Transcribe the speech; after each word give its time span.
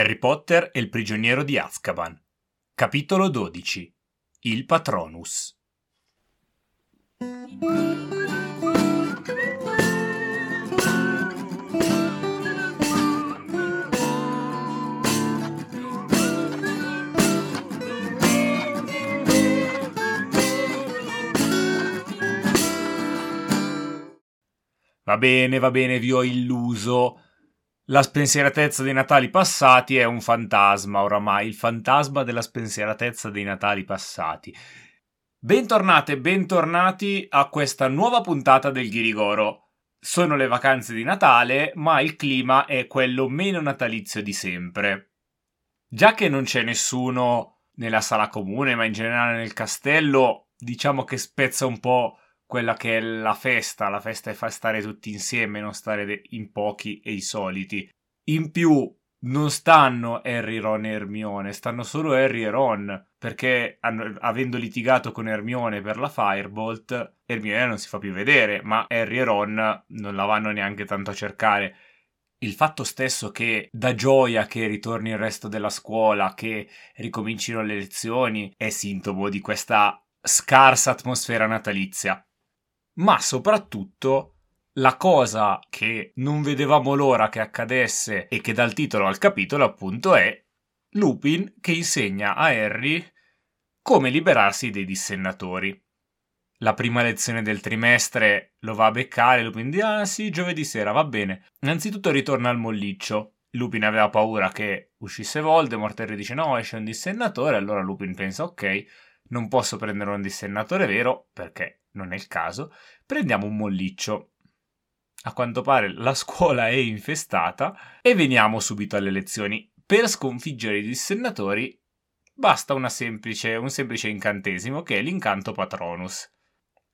Harry 0.00 0.16
Potter 0.16 0.70
e 0.72 0.80
il 0.80 0.88
prigioniero 0.88 1.42
di 1.42 1.58
Azkaban. 1.58 2.18
Capitolo 2.74 3.28
12. 3.28 3.94
Il 4.40 4.64
Patronus. 4.64 5.58
Va 25.02 25.18
bene, 25.18 25.58
va 25.58 25.70
bene, 25.70 25.98
vi 25.98 26.10
ho 26.10 26.22
illuso. 26.22 27.20
La 27.90 28.04
spensieratezza 28.04 28.84
dei 28.84 28.92
Natali 28.92 29.30
passati 29.30 29.96
è 29.96 30.04
un 30.04 30.20
fantasma 30.20 31.02
oramai, 31.02 31.48
il 31.48 31.56
fantasma 31.56 32.22
della 32.22 32.40
spensieratezza 32.40 33.30
dei 33.30 33.42
Natali 33.42 33.82
passati. 33.82 34.54
Bentornate 35.36 36.16
bentornati 36.16 37.26
a 37.28 37.48
questa 37.48 37.88
nuova 37.88 38.20
puntata 38.20 38.70
del 38.70 38.88
Ghirigoro. 38.88 39.70
Sono 39.98 40.36
le 40.36 40.46
vacanze 40.46 40.94
di 40.94 41.02
Natale, 41.02 41.72
ma 41.74 42.00
il 42.00 42.14
clima 42.14 42.64
è 42.64 42.86
quello 42.86 43.28
meno 43.28 43.60
natalizio 43.60 44.22
di 44.22 44.32
sempre. 44.32 45.14
Già 45.88 46.14
che 46.14 46.28
non 46.28 46.44
c'è 46.44 46.62
nessuno 46.62 47.62
nella 47.74 48.00
sala 48.00 48.28
comune, 48.28 48.76
ma 48.76 48.84
in 48.84 48.92
generale 48.92 49.36
nel 49.36 49.52
castello, 49.52 50.50
diciamo 50.56 51.02
che 51.02 51.16
spezza 51.16 51.66
un 51.66 51.80
po' 51.80 52.19
quella 52.50 52.74
che 52.74 52.96
è 52.96 53.00
la 53.00 53.34
festa, 53.34 53.88
la 53.88 54.00
festa 54.00 54.28
è 54.28 54.34
far 54.34 54.50
stare 54.50 54.82
tutti 54.82 55.12
insieme, 55.12 55.60
non 55.60 55.72
stare 55.72 56.22
in 56.30 56.50
pochi 56.50 56.98
e 56.98 57.12
i 57.12 57.20
soliti. 57.20 57.88
In 58.24 58.50
più, 58.50 58.92
non 59.22 59.50
stanno 59.50 60.20
Harry, 60.20 60.58
Ron 60.58 60.84
e 60.84 60.90
Hermione, 60.90 61.52
stanno 61.52 61.84
solo 61.84 62.12
Harry 62.12 62.42
e 62.42 62.50
Ron, 62.50 63.06
perché 63.16 63.76
hanno, 63.80 64.16
avendo 64.18 64.56
litigato 64.56 65.12
con 65.12 65.28
Hermione 65.28 65.80
per 65.80 65.96
la 65.96 66.08
Firebolt, 66.08 67.18
Hermione 67.24 67.66
non 67.66 67.78
si 67.78 67.86
fa 67.86 67.98
più 67.98 68.12
vedere, 68.12 68.62
ma 68.64 68.84
Harry 68.88 69.18
e 69.18 69.24
Ron 69.24 69.84
non 69.86 70.16
la 70.16 70.24
vanno 70.24 70.50
neanche 70.50 70.84
tanto 70.84 71.10
a 71.10 71.14
cercare. 71.14 71.76
Il 72.38 72.54
fatto 72.54 72.82
stesso 72.82 73.30
che 73.30 73.68
da 73.70 73.94
gioia 73.94 74.46
che 74.46 74.66
ritorni 74.66 75.10
il 75.10 75.18
resto 75.18 75.46
della 75.46 75.70
scuola, 75.70 76.34
che 76.34 76.68
ricomincino 76.96 77.62
le 77.62 77.76
lezioni, 77.76 78.52
è 78.56 78.70
sintomo 78.70 79.28
di 79.28 79.38
questa 79.38 80.04
scarsa 80.20 80.90
atmosfera 80.90 81.46
natalizia 81.46 82.20
ma 82.94 83.18
soprattutto 83.20 84.34
la 84.74 84.96
cosa 84.96 85.58
che 85.68 86.12
non 86.16 86.42
vedevamo 86.42 86.94
l'ora 86.94 87.28
che 87.28 87.40
accadesse 87.40 88.28
e 88.28 88.40
che 88.40 88.52
dà 88.52 88.62
il 88.62 88.72
titolo 88.72 89.06
al 89.06 89.18
capitolo 89.18 89.64
appunto 89.64 90.14
è 90.14 90.44
Lupin 90.94 91.54
che 91.60 91.72
insegna 91.72 92.34
a 92.34 92.46
Harry 92.46 93.04
come 93.82 94.10
liberarsi 94.10 94.70
dei 94.70 94.84
dissennatori. 94.84 95.78
La 96.58 96.74
prima 96.74 97.02
lezione 97.02 97.42
del 97.42 97.60
trimestre 97.60 98.56
lo 98.60 98.74
va 98.74 98.86
a 98.86 98.90
beccare, 98.90 99.42
Lupin 99.42 99.70
dice 99.70 99.82
ah 99.82 100.04
sì, 100.04 100.30
giovedì 100.30 100.64
sera, 100.64 100.92
va 100.92 101.04
bene. 101.04 101.46
Innanzitutto 101.60 102.10
ritorna 102.10 102.50
al 102.50 102.58
molliccio. 102.58 103.36
Lupin 103.54 103.84
aveva 103.84 104.10
paura 104.10 104.50
che 104.50 104.92
uscisse 104.98 105.40
Voldemort, 105.40 105.98
Harry 106.00 106.16
dice 106.16 106.34
no, 106.34 106.56
esce 106.56 106.76
un 106.76 106.84
dissennatore, 106.84 107.56
allora 107.56 107.80
Lupin 107.80 108.14
pensa 108.14 108.44
ok, 108.44 108.84
non 109.30 109.48
posso 109.48 109.76
prendere 109.76 110.10
un 110.10 110.22
dissennatore 110.22 110.86
vero 110.86 111.28
perché 111.32 111.79
non 111.92 112.12
è 112.12 112.16
il 112.16 112.26
caso, 112.26 112.72
prendiamo 113.06 113.46
un 113.46 113.56
molliccio. 113.56 114.32
A 115.24 115.32
quanto 115.32 115.62
pare 115.62 115.92
la 115.92 116.14
scuola 116.14 116.68
è 116.68 116.74
infestata 116.74 118.00
e 118.00 118.14
veniamo 118.14 118.58
subito 118.60 118.96
alle 118.96 119.10
lezioni. 119.10 119.70
Per 119.84 120.08
sconfiggere 120.08 120.78
i 120.78 120.82
dissennatori 120.82 121.78
basta 122.32 122.74
semplice, 122.88 123.56
un 123.56 123.68
semplice 123.68 124.08
incantesimo 124.08 124.82
che 124.82 124.98
è 124.98 125.02
l'incanto 125.02 125.52
Patronus. 125.52 126.32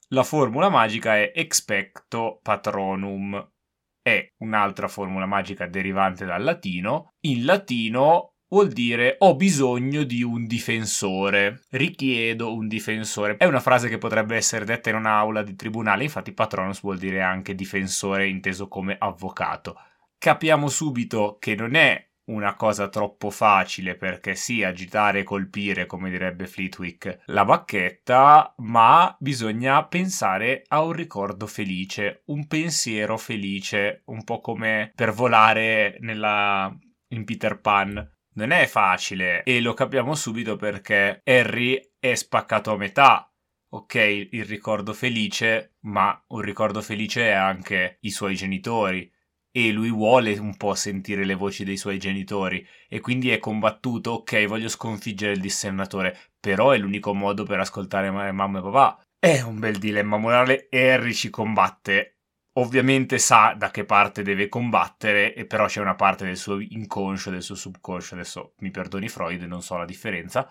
La 0.09 0.23
formula 0.23 0.69
magica 0.69 1.17
è 1.17 1.33
Expecto 1.35 2.41
Patronum. 2.43 3.53
È 4.01 4.33
un'altra 4.39 4.89
formula 4.89 5.27
magica 5.27 5.67
derivante 5.67 6.25
dal 6.25 6.43
latino. 6.43 7.15
In 7.21 7.45
latino 7.45 8.36
vuol 8.49 8.69
dire 8.69 9.17
ho 9.19 9.35
bisogno 9.35 10.05
di 10.05 10.23
un 10.23 10.47
difensore, 10.47 11.63
richiedo 11.71 12.55
un 12.55 12.69
difensore. 12.69 13.37
È 13.37 13.45
una 13.45 13.61
frase 13.61 13.89
che 13.89 13.99
potrebbe 13.99 14.37
essere 14.37 14.65
detta 14.65 14.91
in 14.91 14.97
un'aula 14.97 15.43
di 15.43 15.57
tribunale, 15.57 16.05
infatti 16.05 16.33
patronus 16.33 16.81
vuol 16.81 16.99
dire 16.99 17.23
anche 17.23 17.55
difensore 17.55 18.29
inteso 18.29 18.69
come 18.69 18.97
avvocato. 18.99 19.77
Capiamo 20.19 20.69
subito 20.69 21.37
che 21.39 21.55
non 21.55 21.75
è 21.75 22.05
una 22.27 22.57
cosa 22.57 22.89
troppo 22.89 23.31
facile 23.31 23.95
perché 23.95 24.35
sì, 24.35 24.63
agitare 24.63 25.21
e 25.21 25.23
colpire, 25.23 25.87
come 25.87 26.11
direbbe 26.11 26.47
Fleetwick, 26.47 27.21
la 27.27 27.45
bacchetta, 27.45 28.55
ma 28.59 29.15
bisogna 29.21 29.85
pensare 29.87 30.65
a 30.69 30.83
un 30.83 30.93
ricordo 30.93 31.47
felice, 31.47 32.23
un 32.27 32.47
pensiero 32.47 33.17
felice, 33.17 34.03
un 34.07 34.25
po' 34.25 34.41
come 34.41 34.91
per 34.95 35.13
volare 35.13 35.99
nella... 36.01 36.75
in 37.09 37.25
Peter 37.25 37.61
Pan 37.61 38.15
non 38.37 38.51
è 38.51 38.67
facile 38.67 39.43
e 39.43 39.61
lo 39.61 39.75
capiamo 39.75 40.15
subito 40.15 40.57
perché 40.57 41.21
Harry 41.25 41.81
è 41.99 42.15
spaccato 42.15 42.73
a 42.73 42.77
metà. 42.77 43.31
Ok, 43.69 43.95
il 44.31 44.45
ricordo 44.45 44.93
felice, 44.93 45.77
ma 45.81 46.23
un 46.29 46.41
ricordo 46.41 46.81
felice 46.81 47.29
è 47.29 47.33
anche 47.33 47.99
i 48.01 48.11
suoi 48.11 48.35
genitori 48.35 49.11
e 49.51 49.73
lui 49.73 49.91
vuole 49.91 50.39
un 50.39 50.57
po' 50.57 50.75
sentire 50.75 51.25
le 51.25 51.35
voci 51.35 51.65
dei 51.65 51.77
suoi 51.77 51.99
genitori 51.99 52.67
e 52.89 53.01
quindi 53.01 53.31
è 53.31 53.39
combattuto, 53.39 54.13
ok, 54.13 54.45
voglio 54.47 54.69
sconfiggere 54.69 55.33
il 55.33 55.41
dissennatore, 55.41 56.17
però 56.39 56.71
è 56.71 56.79
l'unico 56.79 57.15
modo 57.15 57.45
per 57.45 57.59
ascoltare 57.59 58.11
mamma 58.11 58.59
e 58.59 58.63
papà. 58.63 59.03
È 59.19 59.41
un 59.41 59.59
bel 59.59 59.79
dilemma 59.79 60.19
morale 60.19 60.69
e 60.69 60.91
Harry 60.91 61.15
ci 61.15 61.31
combatte 61.31 62.16
ovviamente 62.59 63.19
sa 63.19 63.55
da 63.57 63.71
che 63.71 63.85
parte 63.85 64.23
deve 64.23 64.49
combattere, 64.49 65.35
e 65.35 65.47
però 65.47 65.67
c'è 65.67 65.81
una 65.81 65.95
parte 65.95 66.25
del 66.25 66.37
suo 66.37 66.59
inconscio, 66.61 67.31
del 67.31 67.43
suo 67.43 67.55
subconscio, 67.55 68.15
adesso 68.15 68.55
mi 68.59 68.71
perdoni 68.71 69.09
Freud, 69.09 69.43
non 69.43 69.63
so 69.63 69.77
la 69.77 69.85
differenza, 69.85 70.49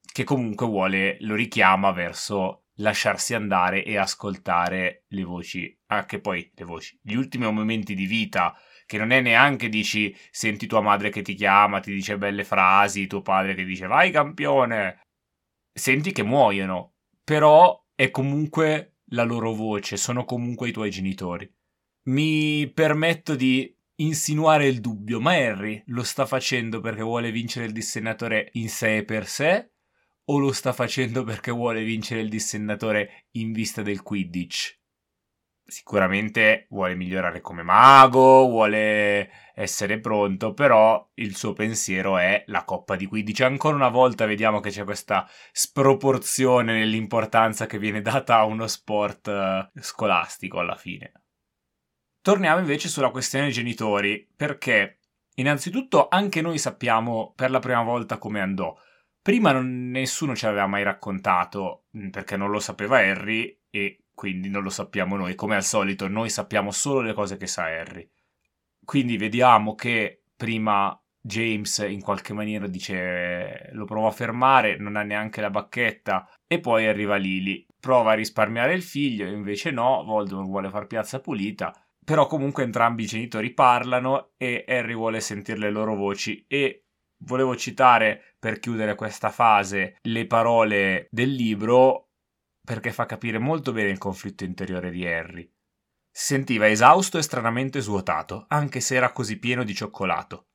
che 0.00 0.24
comunque 0.24 0.66
vuole, 0.66 1.16
lo 1.20 1.34
richiama 1.34 1.92
verso 1.92 2.66
lasciarsi 2.80 3.34
andare 3.34 3.84
e 3.84 3.96
ascoltare 3.96 5.04
le 5.08 5.24
voci, 5.24 5.78
anche 5.86 6.20
poi 6.20 6.50
le 6.54 6.64
voci, 6.64 6.98
gli 7.02 7.14
ultimi 7.14 7.50
momenti 7.50 7.94
di 7.94 8.06
vita, 8.06 8.54
che 8.84 8.98
non 8.98 9.10
è 9.10 9.20
neanche 9.20 9.68
dici 9.68 10.14
senti 10.30 10.66
tua 10.66 10.80
madre 10.80 11.10
che 11.10 11.22
ti 11.22 11.34
chiama, 11.34 11.80
ti 11.80 11.92
dice 11.92 12.18
belle 12.18 12.44
frasi, 12.44 13.06
tuo 13.06 13.22
padre 13.22 13.54
che 13.54 13.64
dice 13.64 13.86
vai 13.86 14.10
campione, 14.10 15.00
senti 15.72 16.12
che 16.12 16.22
muoiono, 16.22 16.94
però 17.24 17.84
è 17.94 18.10
comunque 18.10 18.95
la 19.10 19.22
loro 19.22 19.52
voce, 19.52 19.96
sono 19.96 20.24
comunque 20.24 20.68
i 20.68 20.72
tuoi 20.72 20.90
genitori. 20.90 21.50
Mi 22.08 22.70
permetto 22.72 23.34
di 23.34 23.74
insinuare 23.96 24.66
il 24.66 24.80
dubbio, 24.80 25.20
ma 25.20 25.32
Harry 25.32 25.82
lo 25.86 26.02
sta 26.02 26.26
facendo 26.26 26.80
perché 26.80 27.02
vuole 27.02 27.30
vincere 27.30 27.66
il 27.66 27.72
dissennatore 27.72 28.50
in 28.52 28.68
sé 28.68 28.98
e 28.98 29.04
per 29.04 29.26
sé 29.26 29.70
o 30.28 30.38
lo 30.38 30.52
sta 30.52 30.72
facendo 30.72 31.24
perché 31.24 31.50
vuole 31.50 31.84
vincere 31.84 32.20
il 32.20 32.28
dissennatore 32.28 33.26
in 33.32 33.52
vista 33.52 33.82
del 33.82 34.02
Quidditch? 34.02 34.78
Sicuramente 35.68 36.66
vuole 36.70 36.94
migliorare 36.94 37.40
come 37.40 37.64
mago, 37.64 38.46
vuole 38.46 39.30
essere 39.52 39.98
pronto, 39.98 40.54
però 40.54 41.10
il 41.14 41.34
suo 41.34 41.54
pensiero 41.54 42.18
è 42.18 42.44
la 42.46 42.62
Coppa 42.62 42.94
di 42.94 43.06
Quidditch. 43.06 43.40
Ancora 43.40 43.74
una 43.74 43.88
volta 43.88 44.26
vediamo 44.26 44.60
che 44.60 44.70
c'è 44.70 44.84
questa 44.84 45.28
sproporzione 45.50 46.72
nell'importanza 46.74 47.66
che 47.66 47.78
viene 47.78 48.00
data 48.00 48.36
a 48.36 48.44
uno 48.44 48.68
sport 48.68 49.26
eh, 49.26 49.70
scolastico 49.80 50.60
alla 50.60 50.76
fine. 50.76 51.12
Torniamo 52.20 52.60
invece 52.60 52.88
sulla 52.88 53.10
questione 53.10 53.50
genitori, 53.50 54.28
perché 54.36 55.00
innanzitutto 55.34 56.06
anche 56.08 56.42
noi 56.42 56.58
sappiamo 56.58 57.32
per 57.34 57.50
la 57.50 57.58
prima 57.58 57.82
volta 57.82 58.18
come 58.18 58.40
andò. 58.40 58.76
Prima 59.20 59.50
non, 59.50 59.90
nessuno 59.90 60.36
ci 60.36 60.46
aveva 60.46 60.68
mai 60.68 60.84
raccontato, 60.84 61.86
mm, 61.96 62.10
perché 62.10 62.36
non 62.36 62.50
lo 62.50 62.60
sapeva 62.60 62.98
Harry 62.98 63.62
e 63.68 64.05
quindi 64.16 64.48
non 64.48 64.62
lo 64.62 64.70
sappiamo 64.70 65.14
noi. 65.14 65.34
Come 65.34 65.56
al 65.56 65.62
solito, 65.62 66.08
noi 66.08 66.30
sappiamo 66.30 66.70
solo 66.70 67.02
le 67.02 67.12
cose 67.12 67.36
che 67.36 67.46
sa 67.46 67.64
Harry. 67.64 68.08
Quindi 68.82 69.18
vediamo 69.18 69.74
che 69.74 70.22
prima 70.34 70.98
James 71.20 71.84
in 71.86 72.00
qualche 72.00 72.32
maniera 72.32 72.66
dice 72.66 73.68
lo 73.72 73.84
prova 73.84 74.08
a 74.08 74.12
fermare, 74.12 74.78
non 74.78 74.96
ha 74.96 75.02
neanche 75.02 75.42
la 75.42 75.50
bacchetta 75.50 76.30
e 76.46 76.60
poi 76.60 76.86
arriva 76.86 77.16
Lily. 77.16 77.66
Prova 77.78 78.12
a 78.12 78.14
risparmiare 78.14 78.72
il 78.72 78.82
figlio, 78.82 79.26
invece 79.26 79.70
no, 79.70 80.02
Voldemort 80.02 80.48
vuole 80.48 80.70
far 80.70 80.86
piazza 80.86 81.20
pulita. 81.20 81.74
Però 82.02 82.26
comunque 82.26 82.62
entrambi 82.62 83.02
i 83.02 83.06
genitori 83.06 83.52
parlano 83.52 84.30
e 84.38 84.64
Harry 84.66 84.94
vuole 84.94 85.20
sentire 85.20 85.58
le 85.58 85.70
loro 85.70 85.94
voci 85.94 86.42
e 86.48 86.86
volevo 87.18 87.54
citare 87.54 88.36
per 88.38 88.60
chiudere 88.60 88.94
questa 88.94 89.28
fase 89.28 89.98
le 90.02 90.26
parole 90.26 91.06
del 91.10 91.34
libro 91.34 92.05
perché 92.66 92.92
fa 92.92 93.06
capire 93.06 93.38
molto 93.38 93.70
bene 93.70 93.90
il 93.90 93.98
conflitto 93.98 94.42
interiore 94.42 94.90
di 94.90 95.06
Harry. 95.06 95.48
Si 96.10 96.34
sentiva 96.34 96.68
esausto 96.68 97.16
e 97.16 97.22
stranamente 97.22 97.80
svuotato, 97.80 98.46
anche 98.48 98.80
se 98.80 98.96
era 98.96 99.12
così 99.12 99.38
pieno 99.38 99.62
di 99.62 99.72
cioccolato. 99.72 100.48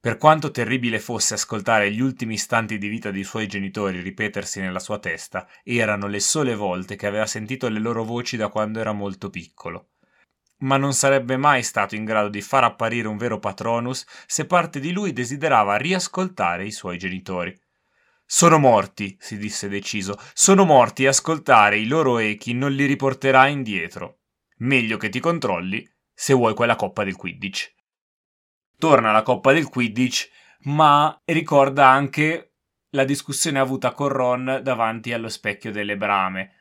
Per 0.00 0.16
quanto 0.16 0.50
terribile 0.50 0.98
fosse 0.98 1.34
ascoltare 1.34 1.92
gli 1.92 2.00
ultimi 2.00 2.34
istanti 2.34 2.78
di 2.78 2.88
vita 2.88 3.10
dei 3.10 3.22
suoi 3.22 3.46
genitori 3.46 4.00
ripetersi 4.00 4.60
nella 4.60 4.78
sua 4.78 4.98
testa, 4.98 5.46
erano 5.62 6.06
le 6.06 6.20
sole 6.20 6.54
volte 6.54 6.96
che 6.96 7.06
aveva 7.06 7.26
sentito 7.26 7.68
le 7.68 7.80
loro 7.80 8.02
voci 8.02 8.38
da 8.38 8.48
quando 8.48 8.80
era 8.80 8.92
molto 8.92 9.28
piccolo. 9.28 9.90
Ma 10.60 10.78
non 10.78 10.94
sarebbe 10.94 11.36
mai 11.36 11.62
stato 11.62 11.96
in 11.96 12.04
grado 12.04 12.30
di 12.30 12.40
far 12.40 12.64
apparire 12.64 13.08
un 13.08 13.18
vero 13.18 13.38
patronus 13.38 14.06
se 14.26 14.46
parte 14.46 14.80
di 14.80 14.90
lui 14.90 15.12
desiderava 15.12 15.76
riascoltare 15.76 16.64
i 16.64 16.72
suoi 16.72 16.96
genitori. 16.96 17.54
Sono 18.32 18.58
morti, 18.58 19.14
si 19.20 19.36
disse 19.36 19.68
deciso, 19.68 20.18
sono 20.32 20.64
morti 20.64 21.04
e 21.04 21.08
ascoltare 21.08 21.78
i 21.78 21.86
loro 21.86 22.18
echi 22.18 22.54
non 22.54 22.72
li 22.72 22.86
riporterà 22.86 23.46
indietro. 23.46 24.20
Meglio 24.60 24.96
che 24.96 25.10
ti 25.10 25.20
controlli 25.20 25.86
se 26.14 26.32
vuoi 26.32 26.54
quella 26.54 26.76
coppa 26.76 27.04
del 27.04 27.16
Quidditch 27.16 27.74
torna 28.82 29.10
alla 29.10 29.22
Coppa 29.22 29.52
del 29.52 29.68
Quidditch, 29.68 30.28
ma 30.62 31.16
ricorda 31.26 31.86
anche 31.86 32.54
la 32.90 33.04
discussione 33.04 33.60
avuta 33.60 33.92
con 33.92 34.08
Ron 34.08 34.58
davanti 34.60 35.12
allo 35.12 35.28
specchio 35.28 35.70
delle 35.70 35.96
brame. 35.96 36.54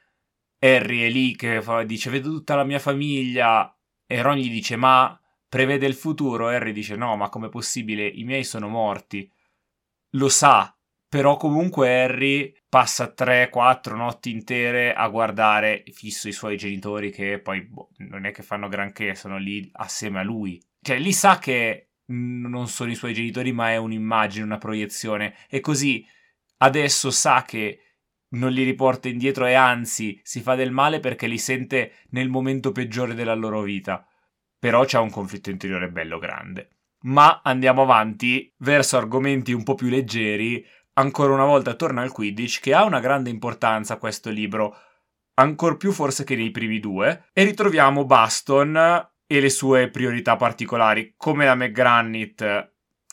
Harry 0.59 1.01
è 1.01 1.09
lì 1.09 1.35
che 1.35 1.63
fa, 1.63 1.81
dice 1.81 2.11
vedo 2.11 2.29
tutta 2.29 2.53
la 2.53 2.63
mia 2.63 2.77
famiglia 2.77 3.75
e 4.05 4.21
Ron 4.21 4.35
gli 4.35 4.51
dice 4.51 4.75
ma 4.75 5.19
prevede 5.49 5.87
il 5.87 5.95
futuro. 5.95 6.49
Harry 6.49 6.73
dice 6.73 6.95
no 6.95 7.15
ma 7.15 7.27
com'è 7.29 7.49
possibile 7.49 8.05
i 8.05 8.23
miei 8.23 8.43
sono 8.43 8.67
morti. 8.67 9.27
Lo 10.11 10.29
sa, 10.29 10.71
però 11.11 11.35
comunque 11.35 12.03
Harry 12.03 12.55
passa 12.69 13.13
3-4 13.13 13.97
notti 13.97 14.31
intere 14.31 14.93
a 14.93 15.09
guardare 15.09 15.83
fisso 15.91 16.29
i 16.29 16.31
suoi 16.31 16.55
genitori 16.55 17.11
che 17.11 17.37
poi 17.39 17.63
boh, 17.63 17.89
non 17.97 18.23
è 18.23 18.31
che 18.31 18.43
fanno 18.43 18.69
granché, 18.69 19.13
sono 19.13 19.37
lì 19.37 19.69
assieme 19.73 20.19
a 20.19 20.23
lui. 20.23 20.57
Cioè 20.81 20.97
lì 20.99 21.11
sa 21.11 21.37
che 21.37 21.89
non 22.05 22.69
sono 22.69 22.91
i 22.91 22.95
suoi 22.95 23.13
genitori, 23.13 23.51
ma 23.51 23.71
è 23.71 23.75
un'immagine, 23.75 24.45
una 24.45 24.57
proiezione. 24.57 25.35
E 25.49 25.59
così 25.59 26.07
adesso 26.59 27.11
sa 27.11 27.43
che 27.43 27.97
non 28.29 28.53
li 28.53 28.63
riporta 28.63 29.09
indietro 29.09 29.45
e 29.47 29.53
anzi 29.53 30.17
si 30.23 30.39
fa 30.39 30.55
del 30.55 30.71
male 30.71 31.01
perché 31.01 31.27
li 31.27 31.37
sente 31.37 31.91
nel 32.11 32.29
momento 32.29 32.71
peggiore 32.71 33.15
della 33.15 33.35
loro 33.35 33.63
vita. 33.63 34.07
Però 34.57 34.85
c'è 34.85 34.97
un 34.97 35.09
conflitto 35.09 35.49
interiore 35.49 35.89
bello 35.89 36.19
grande. 36.19 36.69
Ma 37.03 37.41
andiamo 37.43 37.81
avanti 37.81 38.53
verso 38.59 38.95
argomenti 38.95 39.51
un 39.53 39.63
po' 39.63 39.73
più 39.73 39.89
leggeri. 39.89 40.63
Ancora 40.93 41.33
una 41.33 41.45
volta 41.45 41.73
torna 41.75 42.01
al 42.01 42.11
Quidditch, 42.11 42.59
che 42.59 42.73
ha 42.73 42.83
una 42.83 42.99
grande 42.99 43.29
importanza 43.29 43.97
questo 43.97 44.29
libro, 44.29 44.75
ancor 45.35 45.77
più 45.77 45.91
forse 45.91 46.23
che 46.23 46.35
nei 46.35 46.51
primi 46.51 46.79
due, 46.79 47.29
e 47.33 47.43
ritroviamo 47.43 48.05
Baston 48.05 49.09
e 49.25 49.39
le 49.39 49.49
sue 49.49 49.89
priorità 49.89 50.35
particolari, 50.35 51.13
come 51.15 51.45
la 51.45 51.55
McGranit 51.55 52.69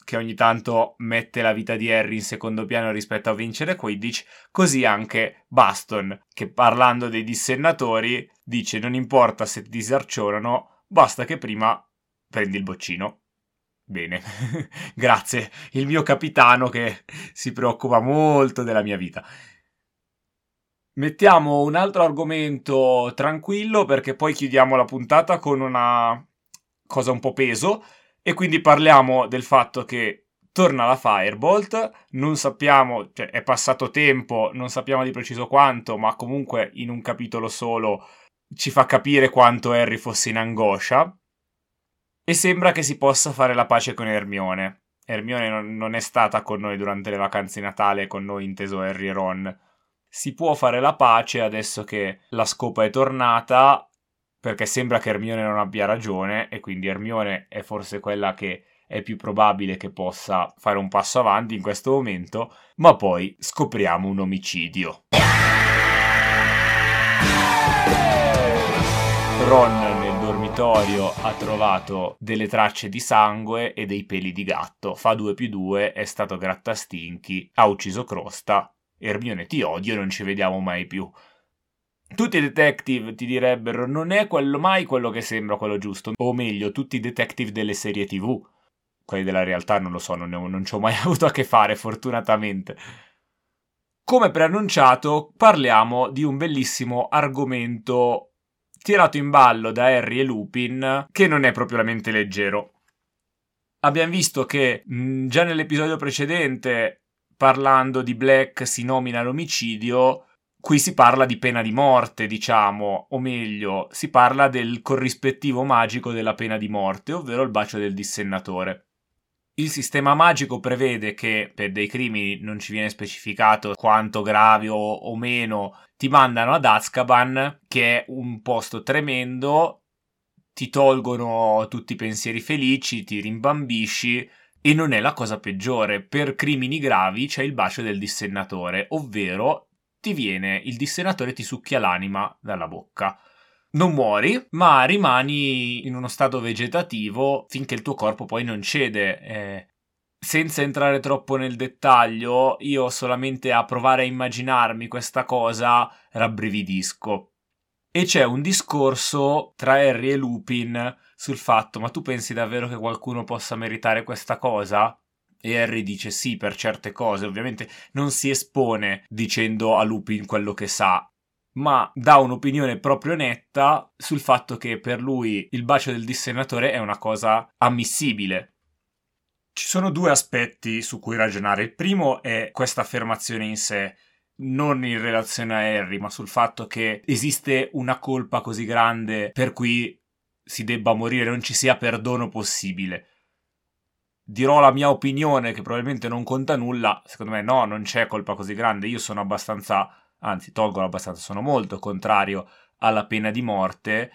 che 0.08 0.16
ogni 0.16 0.32
tanto 0.32 0.94
mette 0.98 1.42
la 1.42 1.52
vita 1.52 1.76
di 1.76 1.92
Harry 1.92 2.14
in 2.14 2.22
secondo 2.22 2.64
piano 2.64 2.90
rispetto 2.92 3.28
a 3.28 3.34
vincere 3.34 3.76
Quidditch, 3.76 4.24
così 4.50 4.86
anche 4.86 5.44
Baston, 5.48 6.18
che 6.32 6.50
parlando 6.50 7.10
dei 7.10 7.22
dissennatori 7.22 8.26
dice 8.42 8.78
non 8.78 8.94
importa 8.94 9.44
se 9.44 9.60
ti 9.60 9.68
disarcionano, 9.68 10.84
basta 10.86 11.26
che 11.26 11.36
prima 11.36 11.86
prendi 12.26 12.56
il 12.56 12.62
boccino. 12.62 13.24
Bene, 13.90 14.20
grazie, 14.94 15.50
il 15.72 15.86
mio 15.86 16.02
capitano 16.02 16.68
che 16.68 17.04
si 17.32 17.52
preoccupa 17.52 18.00
molto 18.00 18.62
della 18.62 18.82
mia 18.82 18.98
vita. 18.98 19.24
Mettiamo 20.98 21.62
un 21.62 21.74
altro 21.74 22.02
argomento 22.02 23.12
tranquillo 23.14 23.86
perché 23.86 24.14
poi 24.14 24.34
chiudiamo 24.34 24.76
la 24.76 24.84
puntata 24.84 25.38
con 25.38 25.60
una 25.62 26.22
cosa 26.86 27.12
un 27.12 27.20
po' 27.20 27.32
peso 27.32 27.82
e 28.20 28.34
quindi 28.34 28.60
parliamo 28.60 29.26
del 29.26 29.42
fatto 29.42 29.84
che 29.86 30.26
torna 30.52 30.84
la 30.86 30.96
Firebolt, 30.96 32.06
non 32.10 32.36
sappiamo, 32.36 33.10
cioè 33.12 33.30
è 33.30 33.42
passato 33.42 33.90
tempo, 33.90 34.50
non 34.52 34.68
sappiamo 34.68 35.02
di 35.04 35.12
preciso 35.12 35.46
quanto, 35.46 35.96
ma 35.96 36.14
comunque 36.14 36.70
in 36.74 36.90
un 36.90 37.00
capitolo 37.00 37.48
solo 37.48 38.06
ci 38.54 38.70
fa 38.70 38.84
capire 38.84 39.30
quanto 39.30 39.72
Harry 39.72 39.96
fosse 39.96 40.28
in 40.30 40.36
angoscia 40.36 41.16
e 42.28 42.34
sembra 42.34 42.72
che 42.72 42.82
si 42.82 42.98
possa 42.98 43.32
fare 43.32 43.54
la 43.54 43.64
pace 43.64 43.94
con 43.94 44.06
Hermione. 44.06 44.82
Hermione 45.06 45.48
non, 45.48 45.76
non 45.76 45.94
è 45.94 46.00
stata 46.00 46.42
con 46.42 46.60
noi 46.60 46.76
durante 46.76 47.08
le 47.08 47.16
vacanze 47.16 47.60
di 47.60 47.64
Natale, 47.64 48.06
con 48.06 48.26
noi 48.26 48.44
inteso 48.44 48.80
Harry 48.80 49.08
e 49.08 49.12
Ron 49.12 49.58
si 50.10 50.34
può 50.34 50.52
fare 50.52 50.78
la 50.78 50.94
pace 50.94 51.40
adesso 51.40 51.84
che 51.84 52.20
la 52.30 52.44
scopa 52.44 52.84
è 52.84 52.90
tornata, 52.90 53.88
perché 54.38 54.66
sembra 54.66 54.98
che 54.98 55.08
Hermione 55.08 55.42
non 55.42 55.58
abbia 55.58 55.86
ragione 55.86 56.50
e 56.50 56.60
quindi 56.60 56.86
Hermione 56.86 57.46
è 57.48 57.62
forse 57.62 57.98
quella 57.98 58.34
che 58.34 58.64
è 58.86 59.00
più 59.00 59.16
probabile 59.16 59.78
che 59.78 59.90
possa 59.90 60.52
fare 60.58 60.76
un 60.76 60.88
passo 60.88 61.20
avanti 61.20 61.54
in 61.54 61.62
questo 61.62 61.92
momento, 61.92 62.54
ma 62.76 62.94
poi 62.94 63.34
scopriamo 63.38 64.06
un 64.06 64.18
omicidio. 64.18 65.04
Ron 69.46 69.87
nel 70.58 70.66
dormitorio 70.66 71.12
ha 71.22 71.34
trovato 71.34 72.16
delle 72.18 72.48
tracce 72.48 72.88
di 72.88 72.98
sangue 72.98 73.74
e 73.74 73.86
dei 73.86 74.04
peli 74.04 74.32
di 74.32 74.42
gatto. 74.42 74.96
Fa 74.96 75.14
2 75.14 75.34
più 75.34 75.48
2, 75.48 75.92
è 75.92 76.04
stato 76.04 76.36
grattastinchi, 76.36 77.48
ha 77.54 77.66
ucciso 77.66 78.02
Crosta 78.02 78.72
Ermione 79.00 79.46
ti 79.46 79.62
odio 79.62 79.94
non 79.94 80.10
ci 80.10 80.24
vediamo 80.24 80.58
mai 80.58 80.86
più. 80.86 81.08
Tutti 82.12 82.38
i 82.38 82.40
detective 82.40 83.14
ti 83.14 83.26
direbbero 83.26 83.86
non 83.86 84.10
è 84.10 84.26
quello 84.26 84.58
mai 84.58 84.84
quello 84.84 85.10
che 85.10 85.20
sembra 85.20 85.56
quello 85.56 85.78
giusto, 85.78 86.12
o 86.16 86.32
meglio, 86.32 86.72
tutti 86.72 86.96
i 86.96 87.00
detective 87.00 87.52
delle 87.52 87.74
serie 87.74 88.06
tv. 88.06 88.44
Quelli 89.04 89.22
della 89.22 89.44
realtà 89.44 89.78
non 89.78 89.92
lo 89.92 90.00
so, 90.00 90.16
non, 90.16 90.30
ne, 90.30 90.48
non 90.48 90.64
ci 90.64 90.74
ho 90.74 90.80
mai 90.80 90.96
avuto 90.98 91.26
a 91.26 91.30
che 91.30 91.44
fare, 91.44 91.76
fortunatamente. 91.76 92.76
Come 94.02 94.32
preannunciato, 94.32 95.32
parliamo 95.36 96.10
di 96.10 96.24
un 96.24 96.36
bellissimo 96.36 97.06
argomento 97.06 98.28
tirato 98.78 99.16
in 99.16 99.30
ballo 99.30 99.72
da 99.72 99.86
Harry 99.86 100.20
e 100.20 100.24
Lupin, 100.24 101.06
che 101.10 101.26
non 101.26 101.44
è 101.44 101.52
propriamente 101.52 102.10
leggero. 102.10 102.82
Abbiamo 103.80 104.10
visto 104.10 104.44
che 104.44 104.82
mh, 104.84 105.26
già 105.26 105.44
nell'episodio 105.44 105.96
precedente 105.96 107.02
parlando 107.36 108.02
di 108.02 108.14
Black 108.14 108.66
si 108.66 108.82
nomina 108.84 109.22
l'omicidio, 109.22 110.26
qui 110.60 110.78
si 110.78 110.94
parla 110.94 111.24
di 111.24 111.38
pena 111.38 111.62
di 111.62 111.70
morte, 111.70 112.26
diciamo, 112.26 113.06
o 113.10 113.18
meglio, 113.20 113.86
si 113.92 114.10
parla 114.10 114.48
del 114.48 114.82
corrispettivo 114.82 115.62
magico 115.62 116.10
della 116.10 116.34
pena 116.34 116.58
di 116.58 116.68
morte, 116.68 117.12
ovvero 117.12 117.42
il 117.42 117.50
bacio 117.50 117.78
del 117.78 117.94
dissennatore. 117.94 118.87
Il 119.58 119.70
sistema 119.70 120.14
magico 120.14 120.60
prevede 120.60 121.14
che 121.14 121.50
per 121.52 121.72
dei 121.72 121.88
crimini 121.88 122.38
non 122.40 122.60
ci 122.60 122.70
viene 122.70 122.90
specificato 122.90 123.74
quanto 123.74 124.22
gravi 124.22 124.68
o, 124.68 124.76
o 124.76 125.16
meno 125.16 125.76
ti 125.96 126.08
mandano 126.08 126.52
ad 126.52 126.64
Azkaban, 126.64 127.62
che 127.66 127.98
è 127.98 128.04
un 128.06 128.40
posto 128.40 128.84
tremendo, 128.84 129.82
ti 130.52 130.68
tolgono 130.68 131.66
tutti 131.68 131.94
i 131.94 131.96
pensieri 131.96 132.38
felici, 132.38 133.02
ti 133.02 133.20
rimbambisci, 133.20 134.30
e 134.60 134.74
non 134.74 134.92
è 134.92 135.00
la 135.00 135.12
cosa 135.12 135.40
peggiore. 135.40 136.04
Per 136.04 136.36
crimini 136.36 136.78
gravi 136.78 137.26
c'è 137.26 137.42
il 137.42 137.52
bacio 137.52 137.82
del 137.82 137.98
dissennatore, 137.98 138.86
ovvero 138.90 139.70
ti 139.98 140.12
viene 140.12 140.62
il 140.64 140.76
dissennatore 140.76 141.32
ti 141.32 141.42
succhia 141.42 141.80
l'anima 141.80 142.32
dalla 142.40 142.68
bocca. 142.68 143.18
Non 143.70 143.92
muori, 143.92 144.46
ma 144.50 144.84
rimani 144.84 145.86
in 145.86 145.94
uno 145.94 146.08
stato 146.08 146.40
vegetativo 146.40 147.44
finché 147.48 147.74
il 147.74 147.82
tuo 147.82 147.94
corpo 147.94 148.24
poi 148.24 148.42
non 148.42 148.62
cede. 148.62 149.20
Eh, 149.20 149.68
senza 150.18 150.62
entrare 150.62 151.00
troppo 151.00 151.36
nel 151.36 151.54
dettaglio, 151.54 152.56
io 152.60 152.88
solamente 152.88 153.52
a 153.52 153.64
provare 153.64 154.02
a 154.02 154.06
immaginarmi 154.06 154.88
questa 154.88 155.24
cosa 155.24 155.90
rabbrividisco. 156.12 157.32
E 157.90 158.04
c'è 158.04 158.24
un 158.24 158.40
discorso 158.42 159.52
tra 159.56 159.74
Harry 159.74 160.10
e 160.10 160.16
Lupin 160.16 160.96
sul 161.14 161.36
fatto, 161.36 161.78
ma 161.78 161.90
tu 161.90 162.00
pensi 162.02 162.32
davvero 162.32 162.68
che 162.68 162.76
qualcuno 162.76 163.24
possa 163.24 163.54
meritare 163.54 164.02
questa 164.02 164.38
cosa? 164.38 164.98
E 165.40 165.58
Harry 165.58 165.82
dice 165.82 166.10
sì 166.10 166.36
per 166.36 166.56
certe 166.56 166.90
cose, 166.92 167.26
ovviamente 167.26 167.68
non 167.92 168.10
si 168.10 168.30
espone 168.30 169.04
dicendo 169.08 169.76
a 169.76 169.84
Lupin 169.84 170.26
quello 170.26 170.52
che 170.52 170.66
sa, 170.66 171.08
ma 171.58 171.90
dà 171.94 172.16
un'opinione 172.16 172.78
proprio 172.78 173.14
netta 173.14 173.92
sul 173.96 174.20
fatto 174.20 174.56
che 174.56 174.78
per 174.78 175.00
lui 175.00 175.48
il 175.50 175.64
bacio 175.64 175.90
del 175.90 176.04
dissennatore 176.04 176.72
è 176.72 176.78
una 176.78 176.98
cosa 176.98 177.52
ammissibile. 177.58 178.54
Ci 179.52 179.66
sono 179.66 179.90
due 179.90 180.10
aspetti 180.10 180.82
su 180.82 181.00
cui 181.00 181.16
ragionare. 181.16 181.64
Il 181.64 181.74
primo 181.74 182.22
è 182.22 182.50
questa 182.52 182.82
affermazione 182.82 183.44
in 183.44 183.56
sé, 183.56 183.96
non 184.36 184.84
in 184.84 185.00
relazione 185.00 185.54
a 185.54 185.58
Harry, 185.58 185.98
ma 185.98 186.10
sul 186.10 186.28
fatto 186.28 186.68
che 186.68 187.02
esiste 187.04 187.70
una 187.72 187.98
colpa 187.98 188.40
così 188.40 188.64
grande 188.64 189.32
per 189.32 189.52
cui 189.52 190.00
si 190.44 190.62
debba 190.62 190.94
morire, 190.94 191.28
non 191.28 191.42
ci 191.42 191.54
sia 191.54 191.76
perdono 191.76 192.28
possibile. 192.28 193.08
Dirò 194.22 194.60
la 194.60 194.72
mia 194.72 194.90
opinione, 194.90 195.52
che 195.52 195.62
probabilmente 195.62 196.06
non 196.06 196.22
conta 196.22 196.54
nulla. 196.54 197.02
Secondo 197.04 197.32
me, 197.32 197.42
no, 197.42 197.64
non 197.64 197.82
c'è 197.82 198.06
colpa 198.06 198.34
così 198.34 198.54
grande. 198.54 198.86
Io 198.86 198.98
sono 198.98 199.20
abbastanza, 199.20 199.90
anzi, 200.20 200.52
tolgo 200.52 200.82
abbastanza, 200.82 201.20
sono 201.20 201.40
molto 201.40 201.78
contrario 201.78 202.48
alla 202.78 203.06
pena 203.06 203.30
di 203.30 203.42
morte. 203.42 204.12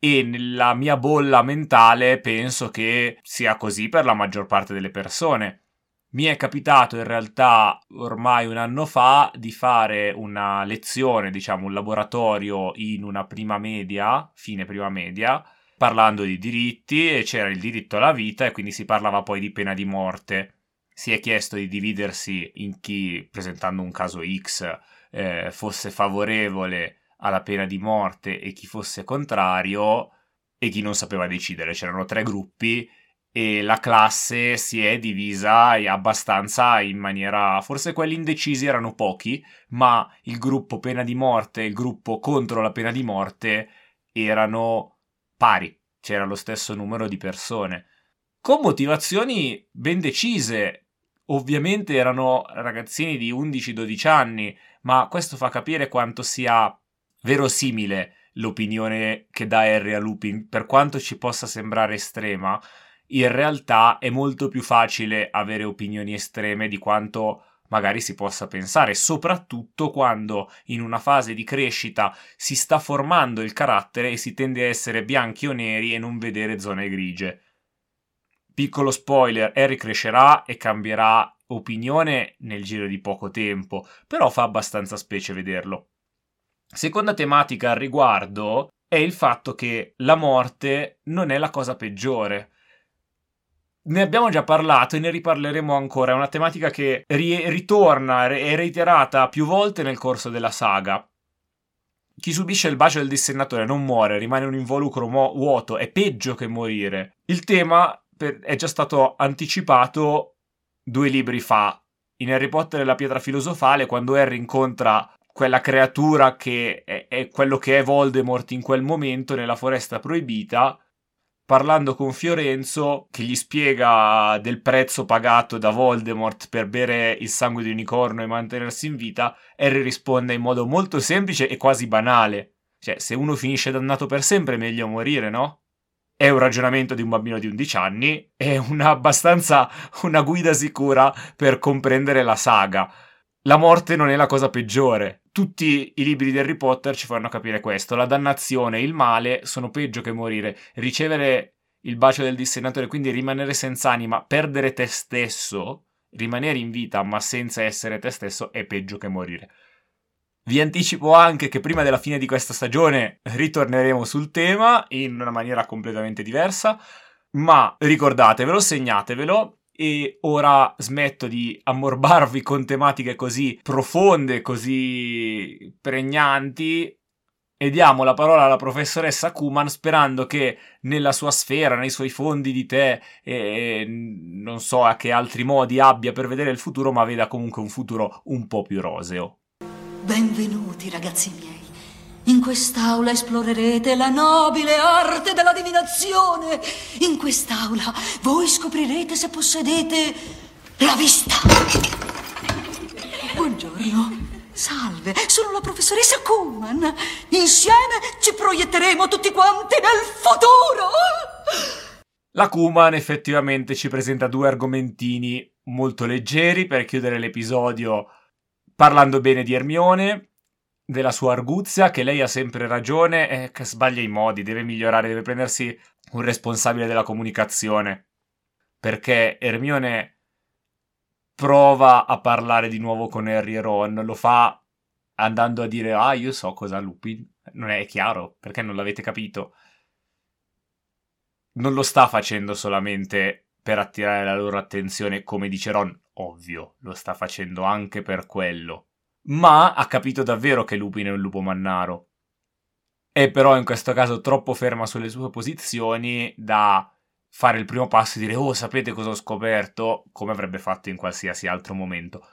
e 0.00 0.22
nella 0.22 0.74
mia 0.74 0.96
bolla 0.96 1.42
mentale 1.42 2.20
penso 2.20 2.70
che 2.70 3.18
sia 3.22 3.56
così 3.56 3.88
per 3.88 4.04
la 4.04 4.14
maggior 4.14 4.46
parte 4.46 4.72
delle 4.72 4.90
persone. 4.90 5.64
Mi 6.10 6.24
è 6.24 6.36
capitato 6.36 6.96
in 6.96 7.04
realtà 7.04 7.78
ormai 7.96 8.46
un 8.46 8.56
anno 8.56 8.86
fa 8.86 9.30
di 9.34 9.52
fare 9.52 10.10
una 10.10 10.64
lezione, 10.64 11.30
diciamo 11.30 11.66
un 11.66 11.74
laboratorio 11.74 12.72
in 12.76 13.02
una 13.04 13.26
prima 13.26 13.58
media, 13.58 14.30
fine 14.34 14.64
prima 14.64 14.88
media, 14.88 15.44
parlando 15.76 16.22
di 16.22 16.38
diritti 16.38 17.10
e 17.10 17.22
c'era 17.24 17.48
il 17.48 17.58
diritto 17.60 17.96
alla 17.96 18.12
vita 18.12 18.46
e 18.46 18.52
quindi 18.52 18.72
si 18.72 18.84
parlava 18.84 19.22
poi 19.22 19.40
di 19.40 19.50
pena 19.52 19.74
di 19.74 19.84
morte. 19.84 20.54
Si 20.94 21.12
è 21.12 21.20
chiesto 21.20 21.56
di 21.56 21.68
dividersi 21.68 22.50
in 22.56 22.80
chi, 22.80 23.28
presentando 23.30 23.82
un 23.82 23.90
caso 23.92 24.20
X, 24.24 24.78
eh, 25.10 25.50
fosse 25.50 25.90
favorevole 25.90 26.98
alla 27.18 27.42
pena 27.42 27.66
di 27.66 27.78
morte 27.78 28.40
e 28.40 28.52
chi 28.52 28.66
fosse 28.66 29.04
contrario 29.04 30.10
e 30.58 30.68
chi 30.68 30.82
non 30.82 30.94
sapeva 30.94 31.26
decidere. 31.26 31.72
C'erano 31.72 32.04
tre 32.04 32.22
gruppi 32.22 32.88
e 33.30 33.62
la 33.62 33.78
classe 33.78 34.56
si 34.56 34.84
è 34.84 34.98
divisa 34.98 35.70
abbastanza 35.72 36.80
in 36.80 36.98
maniera 36.98 37.60
forse 37.60 37.92
quelli 37.92 38.14
indecisi 38.14 38.66
erano 38.66 38.94
pochi 38.94 39.44
ma 39.68 40.10
il 40.22 40.38
gruppo 40.38 40.78
pena 40.78 41.02
di 41.02 41.14
morte 41.14 41.62
e 41.62 41.66
il 41.66 41.74
gruppo 41.74 42.20
contro 42.20 42.62
la 42.62 42.72
pena 42.72 42.90
di 42.90 43.02
morte 43.02 43.68
erano 44.12 44.96
pari 45.36 45.78
c'era 46.00 46.24
lo 46.24 46.34
stesso 46.34 46.74
numero 46.74 47.06
di 47.06 47.18
persone 47.18 47.86
con 48.40 48.60
motivazioni 48.62 49.62
ben 49.70 50.00
decise 50.00 50.86
ovviamente 51.26 51.94
erano 51.94 52.44
ragazzini 52.48 53.18
di 53.18 53.30
11-12 53.30 54.08
anni 54.08 54.56
ma 54.82 55.06
questo 55.08 55.36
fa 55.36 55.48
capire 55.48 55.88
quanto 55.88 56.22
sia 56.22 56.76
verosimile 57.22 58.14
l'opinione 58.34 59.26
che 59.30 59.46
dà 59.46 59.60
Harry 59.60 59.92
a 59.92 59.98
Lupin, 59.98 60.48
per 60.48 60.66
quanto 60.66 60.98
ci 61.00 61.18
possa 61.18 61.46
sembrare 61.46 61.94
estrema, 61.94 62.60
in 63.08 63.30
realtà 63.30 63.98
è 63.98 64.10
molto 64.10 64.48
più 64.48 64.62
facile 64.62 65.28
avere 65.30 65.64
opinioni 65.64 66.14
estreme 66.14 66.68
di 66.68 66.78
quanto 66.78 67.42
magari 67.68 68.00
si 68.00 68.14
possa 68.14 68.46
pensare, 68.46 68.94
soprattutto 68.94 69.90
quando 69.90 70.50
in 70.66 70.80
una 70.80 70.98
fase 70.98 71.34
di 71.34 71.44
crescita 71.44 72.16
si 72.36 72.54
sta 72.54 72.78
formando 72.78 73.42
il 73.42 73.52
carattere 73.52 74.10
e 74.10 74.16
si 74.16 74.34
tende 74.34 74.64
a 74.64 74.68
essere 74.68 75.04
bianchi 75.04 75.46
o 75.46 75.52
neri 75.52 75.94
e 75.94 75.98
non 75.98 76.18
vedere 76.18 76.58
zone 76.58 76.88
grigie. 76.88 77.42
Piccolo 78.54 78.90
spoiler, 78.90 79.52
Harry 79.54 79.76
crescerà 79.76 80.44
e 80.44 80.56
cambierà 80.56 81.32
opinione 81.48 82.34
nel 82.38 82.62
giro 82.64 82.86
di 82.86 82.98
poco 83.00 83.30
tempo, 83.30 83.86
però 84.06 84.30
fa 84.30 84.42
abbastanza 84.42 84.96
specie 84.96 85.32
vederlo. 85.32 85.88
Seconda 86.66 87.14
tematica 87.14 87.70
al 87.70 87.76
riguardo 87.76 88.68
è 88.86 88.96
il 88.96 89.12
fatto 89.12 89.54
che 89.54 89.94
la 89.98 90.16
morte 90.16 91.00
non 91.04 91.30
è 91.30 91.38
la 91.38 91.50
cosa 91.50 91.76
peggiore. 91.76 92.50
Ne 93.88 94.02
abbiamo 94.02 94.28
già 94.28 94.44
parlato 94.44 94.96
e 94.96 94.98
ne 94.98 95.10
riparleremo 95.10 95.74
ancora, 95.74 96.12
è 96.12 96.14
una 96.14 96.28
tematica 96.28 96.68
che 96.68 97.04
ri- 97.06 97.48
ritorna 97.48 98.26
e 98.28 98.54
reiterata 98.54 99.28
più 99.28 99.46
volte 99.46 99.82
nel 99.82 99.98
corso 99.98 100.28
della 100.28 100.50
saga. 100.50 101.06
Chi 102.20 102.32
subisce 102.32 102.68
il 102.68 102.76
bacio 102.76 102.98
del 102.98 103.08
dissennatore 103.08 103.64
non 103.64 103.84
muore, 103.84 104.18
rimane 104.18 104.44
un 104.44 104.54
involucro 104.54 105.08
mo- 105.08 105.32
vuoto, 105.34 105.78
è 105.78 105.88
peggio 105.88 106.34
che 106.34 106.48
morire. 106.48 107.18
Il 107.26 107.44
tema 107.44 107.98
per- 108.14 108.40
è 108.40 108.56
già 108.56 108.66
stato 108.66 109.14
anticipato 109.16 110.37
due 110.90 111.08
libri 111.08 111.40
fa. 111.40 111.80
In 112.20 112.32
Harry 112.32 112.48
Potter 112.48 112.80
e 112.80 112.84
la 112.84 112.94
pietra 112.94 113.20
filosofale, 113.20 113.86
quando 113.86 114.14
Harry 114.14 114.36
incontra 114.36 115.08
quella 115.32 115.60
creatura 115.60 116.36
che 116.36 116.82
è, 116.84 117.06
è, 117.08 117.28
quello 117.28 117.58
che 117.58 117.78
è 117.78 117.82
Voldemort 117.84 118.50
in 118.50 118.60
quel 118.60 118.82
momento 118.82 119.36
nella 119.36 119.54
foresta 119.54 120.00
proibita, 120.00 120.76
parlando 121.44 121.94
con 121.94 122.12
Fiorenzo 122.12 123.06
che 123.10 123.22
gli 123.22 123.36
spiega 123.36 124.38
del 124.42 124.60
prezzo 124.60 125.04
pagato 125.04 125.56
da 125.56 125.70
Voldemort 125.70 126.48
per 126.48 126.66
bere 126.66 127.12
il 127.12 127.28
sangue 127.28 127.62
di 127.62 127.70
unicorno 127.70 128.22
e 128.22 128.26
mantenersi 128.26 128.86
in 128.86 128.96
vita, 128.96 129.36
Harry 129.56 129.80
risponde 129.82 130.34
in 130.34 130.40
modo 130.40 130.66
molto 130.66 130.98
semplice 130.98 131.48
e 131.48 131.56
quasi 131.56 131.86
banale. 131.86 132.54
Cioè, 132.80 132.98
se 132.98 133.14
uno 133.14 133.36
finisce 133.36 133.70
dannato 133.70 134.06
per 134.06 134.22
sempre, 134.22 134.56
è 134.56 134.58
meglio 134.58 134.88
morire, 134.88 135.30
no? 135.30 135.62
È 136.20 136.28
un 136.30 136.40
ragionamento 136.40 136.94
di 136.94 137.02
un 137.02 137.10
bambino 137.10 137.38
di 137.38 137.46
11 137.46 137.76
anni, 137.76 138.32
è 138.34 138.56
una 138.56 138.88
abbastanza 138.88 139.70
una 140.02 140.22
guida 140.22 140.52
sicura 140.52 141.14
per 141.36 141.60
comprendere 141.60 142.24
la 142.24 142.34
saga. 142.34 142.92
La 143.42 143.56
morte 143.56 143.94
non 143.94 144.08
è 144.08 144.16
la 144.16 144.26
cosa 144.26 144.50
peggiore. 144.50 145.22
Tutti 145.30 145.92
i 145.94 146.02
libri 146.02 146.32
di 146.32 146.38
Harry 146.40 146.56
Potter 146.56 146.96
ci 146.96 147.06
fanno 147.06 147.28
capire 147.28 147.60
questo. 147.60 147.94
La 147.94 148.04
dannazione 148.04 148.78
e 148.78 148.82
il 148.82 148.94
male 148.94 149.42
sono 149.44 149.70
peggio 149.70 150.00
che 150.00 150.10
morire. 150.10 150.56
Ricevere 150.74 151.58
il 151.82 151.96
bacio 151.96 152.24
del 152.24 152.34
dissennatore, 152.34 152.88
quindi 152.88 153.12
rimanere 153.12 153.54
senza 153.54 153.92
anima, 153.92 154.24
perdere 154.24 154.72
te 154.72 154.86
stesso, 154.86 155.84
rimanere 156.16 156.58
in 156.58 156.72
vita 156.72 157.00
ma 157.04 157.20
senza 157.20 157.62
essere 157.62 158.00
te 158.00 158.10
stesso, 158.10 158.50
è 158.50 158.64
peggio 158.64 158.98
che 158.98 159.06
morire. 159.06 159.50
Vi 160.48 160.62
anticipo 160.62 161.12
anche 161.12 161.48
che 161.48 161.60
prima 161.60 161.82
della 161.82 161.98
fine 161.98 162.16
di 162.16 162.24
questa 162.24 162.54
stagione 162.54 163.20
ritorneremo 163.22 164.02
sul 164.06 164.30
tema 164.30 164.82
in 164.88 165.20
una 165.20 165.30
maniera 165.30 165.66
completamente 165.66 166.22
diversa, 166.22 166.80
ma 167.32 167.76
ricordatevelo, 167.78 168.58
segnatevelo, 168.58 169.58
e 169.70 170.16
ora 170.22 170.74
smetto 170.78 171.26
di 171.26 171.60
ammorbarvi 171.62 172.40
con 172.40 172.64
tematiche 172.64 173.14
così 173.14 173.60
profonde, 173.62 174.40
così 174.40 175.76
pregnanti 175.82 176.98
e 177.54 177.68
diamo 177.68 178.02
la 178.02 178.14
parola 178.14 178.44
alla 178.44 178.56
professoressa 178.56 179.32
Kuman 179.32 179.68
sperando 179.68 180.24
che 180.24 180.56
nella 180.82 181.12
sua 181.12 181.30
sfera, 181.30 181.76
nei 181.76 181.90
suoi 181.90 182.08
fondi 182.08 182.52
di 182.52 182.64
te 182.64 183.02
e 183.22 183.84
non 183.86 184.60
so 184.60 184.82
a 184.82 184.96
che 184.96 185.12
altri 185.12 185.44
modi 185.44 185.78
abbia 185.78 186.12
per 186.12 186.26
vedere 186.26 186.50
il 186.50 186.58
futuro, 186.58 186.90
ma 186.90 187.04
veda 187.04 187.26
comunque 187.26 187.60
un 187.60 187.68
futuro 187.68 188.22
un 188.24 188.46
po' 188.46 188.62
più 188.62 188.80
roseo. 188.80 189.40
Benvenuti 190.08 190.88
ragazzi 190.88 191.30
miei. 191.38 191.60
In 192.34 192.40
quest'aula 192.40 193.10
esplorerete 193.10 193.94
la 193.94 194.08
nobile 194.08 194.74
arte 194.74 195.34
della 195.34 195.52
divinazione. 195.52 196.58
In 197.00 197.18
quest'aula 197.18 197.92
voi 198.22 198.48
scoprirete 198.48 199.14
se 199.14 199.28
possedete 199.28 200.14
la 200.78 200.94
vista. 200.96 201.34
Buongiorno. 203.34 204.16
Salve, 204.50 205.12
sono 205.26 205.52
la 205.52 205.60
professoressa 205.60 206.22
Kuhlman. 206.22 206.94
Insieme 207.28 208.00
ci 208.22 208.32
proietteremo 208.32 209.08
tutti 209.08 209.30
quanti 209.30 209.74
nel 209.78 210.06
futuro. 210.22 210.88
La 212.30 212.48
Kuman 212.48 212.94
effettivamente 212.94 213.74
ci 213.74 213.88
presenta 213.88 214.26
due 214.26 214.48
argomentini 214.48 215.46
molto 215.64 216.06
leggeri 216.06 216.66
per 216.66 216.86
chiudere 216.86 217.18
l'episodio 217.18 218.06
parlando 218.78 219.20
bene 219.20 219.42
di 219.42 219.54
Ermione 219.54 220.34
della 220.84 221.10
sua 221.10 221.32
arguzia, 221.32 221.90
che 221.90 222.04
lei 222.04 222.20
ha 222.20 222.28
sempre 222.28 222.68
ragione 222.68 223.28
e 223.28 223.50
che 223.50 223.64
sbaglia 223.64 224.00
i 224.00 224.06
modi, 224.06 224.44
deve 224.44 224.62
migliorare, 224.62 225.08
deve 225.08 225.22
prendersi 225.22 225.76
un 226.12 226.20
responsabile 226.20 226.86
della 226.86 227.02
comunicazione. 227.02 228.10
Perché 228.78 229.36
Hermione 229.40 230.20
prova 231.34 232.06
a 232.06 232.20
parlare 232.20 232.68
di 232.68 232.78
nuovo 232.78 233.08
con 233.08 233.26
Harry 233.26 233.56
e 233.56 233.60
Ron, 233.60 233.94
lo 233.94 234.14
fa 234.14 234.64
andando 235.16 235.64
a 235.64 235.66
dire 235.66 235.92
ah 235.92 236.12
io 236.12 236.30
so 236.30 236.52
cosa 236.52 236.78
Lupin, 236.78 237.28
non 237.54 237.70
è 237.70 237.84
chiaro, 237.84 238.36
perché 238.38 238.62
non 238.62 238.76
l'avete 238.76 239.02
capito. 239.02 239.56
Non 241.54 241.74
lo 241.74 241.82
sta 241.82 242.06
facendo 242.06 242.54
solamente 242.54 243.47
per 243.68 243.78
attirare 243.78 244.24
la 244.24 244.34
loro 244.34 244.56
attenzione, 244.56 245.22
come 245.22 245.48
dice 245.48 245.70
Ron, 245.70 245.94
ovvio, 246.14 246.76
lo 246.80 246.94
sta 246.94 247.12
facendo 247.12 247.64
anche 247.64 248.00
per 248.00 248.24
quello 248.24 248.88
ma 249.28 249.74
ha 249.74 249.86
capito 249.86 250.22
davvero 250.22 250.64
che 250.64 250.76
Lupin 250.76 251.06
è 251.06 251.10
un 251.10 251.20
lupo 251.20 251.40
mannaro. 251.40 252.08
È 253.12 253.30
però 253.30 253.56
in 253.56 253.64
questo 253.64 253.92
caso 253.92 254.20
troppo 254.20 254.54
ferma 254.54 254.86
sulle 254.86 255.08
sue 255.08 255.30
posizioni 255.30 256.32
da 256.36 256.90
fare 257.30 257.58
il 257.58 257.64
primo 257.64 257.88
passo 257.88 258.18
e 258.18 258.22
dire 258.22 258.36
oh 258.36 258.52
sapete 258.52 258.92
cosa 258.92 259.10
ho 259.10 259.14
scoperto, 259.14 260.04
come 260.12 260.32
avrebbe 260.32 260.58
fatto 260.58 260.88
in 260.88 260.96
qualsiasi 260.96 261.46
altro 261.46 261.74
momento. 261.74 262.26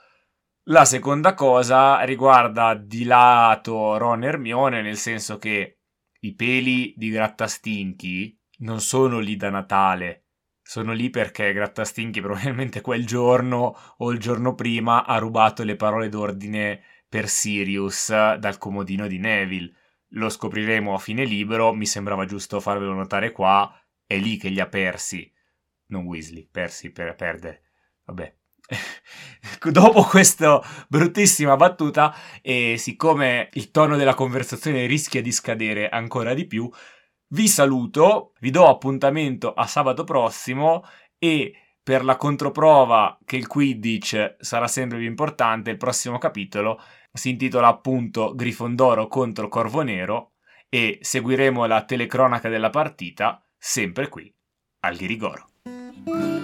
La 0.68 0.84
seconda 0.84 1.34
cosa 1.34 2.00
riguarda 2.02 2.74
di 2.74 3.04
lato 3.04 3.96
Ron 3.98 4.24
e 4.24 4.26
Hermione, 4.26 4.82
nel 4.82 4.96
senso 4.96 5.38
che 5.38 5.80
i 6.20 6.34
peli 6.34 6.94
di 6.96 7.10
Grattastinchi 7.10 8.40
non 8.58 8.80
sono 8.80 9.18
lì 9.18 9.36
da 9.36 9.50
Natale, 9.50 10.25
sono 10.66 10.92
lì 10.92 11.10
perché 11.10 11.52
Grattastinchi 11.52 12.20
probabilmente 12.20 12.80
quel 12.80 13.06
giorno 13.06 13.76
o 13.98 14.10
il 14.10 14.18
giorno 14.18 14.56
prima 14.56 15.04
ha 15.06 15.16
rubato 15.18 15.62
le 15.62 15.76
parole 15.76 16.08
d'ordine 16.08 16.82
per 17.08 17.28
Sirius 17.28 18.08
dal 18.08 18.58
comodino 18.58 19.06
di 19.06 19.18
Neville. 19.18 19.72
Lo 20.10 20.28
scopriremo 20.28 20.92
a 20.92 20.98
fine 20.98 21.24
libro, 21.24 21.72
mi 21.72 21.86
sembrava 21.86 22.24
giusto 22.24 22.58
farvelo 22.58 22.94
notare 22.94 23.30
qua, 23.30 23.72
è 24.04 24.16
lì 24.16 24.36
che 24.38 24.48
li 24.48 24.58
ha 24.58 24.66
persi. 24.66 25.32
Non 25.86 26.04
Weasley, 26.04 26.48
persi 26.50 26.90
per 26.90 27.14
perdere. 27.14 27.62
Vabbè. 28.04 28.34
Dopo 29.70 30.02
questa 30.02 30.60
bruttissima 30.88 31.54
battuta, 31.54 32.12
e 32.42 32.74
siccome 32.76 33.50
il 33.52 33.70
tono 33.70 33.96
della 33.96 34.14
conversazione 34.14 34.86
rischia 34.86 35.22
di 35.22 35.30
scadere 35.30 35.88
ancora 35.88 36.34
di 36.34 36.44
più, 36.46 36.68
Vi 37.28 37.48
saluto, 37.48 38.34
vi 38.38 38.50
do 38.50 38.68
appuntamento 38.68 39.52
a 39.52 39.66
sabato 39.66 40.04
prossimo 40.04 40.84
e 41.18 41.52
per 41.82 42.04
la 42.04 42.16
controprova 42.16 43.18
che 43.24 43.36
il 43.36 43.48
Quidditch 43.48 44.36
sarà 44.38 44.68
sempre 44.68 44.98
più 44.98 45.08
importante, 45.08 45.70
il 45.70 45.76
prossimo 45.76 46.18
capitolo 46.18 46.80
si 47.12 47.30
intitola 47.30 47.66
appunto 47.66 48.32
Grifondoro 48.34 49.08
contro 49.08 49.48
Corvo 49.48 49.82
Nero 49.82 50.34
e 50.68 50.98
seguiremo 51.00 51.66
la 51.66 51.84
telecronaca 51.84 52.48
della 52.48 52.70
partita 52.70 53.42
sempre 53.58 54.08
qui 54.08 54.32
al 54.80 54.94
Ghirigoro. 54.94 56.35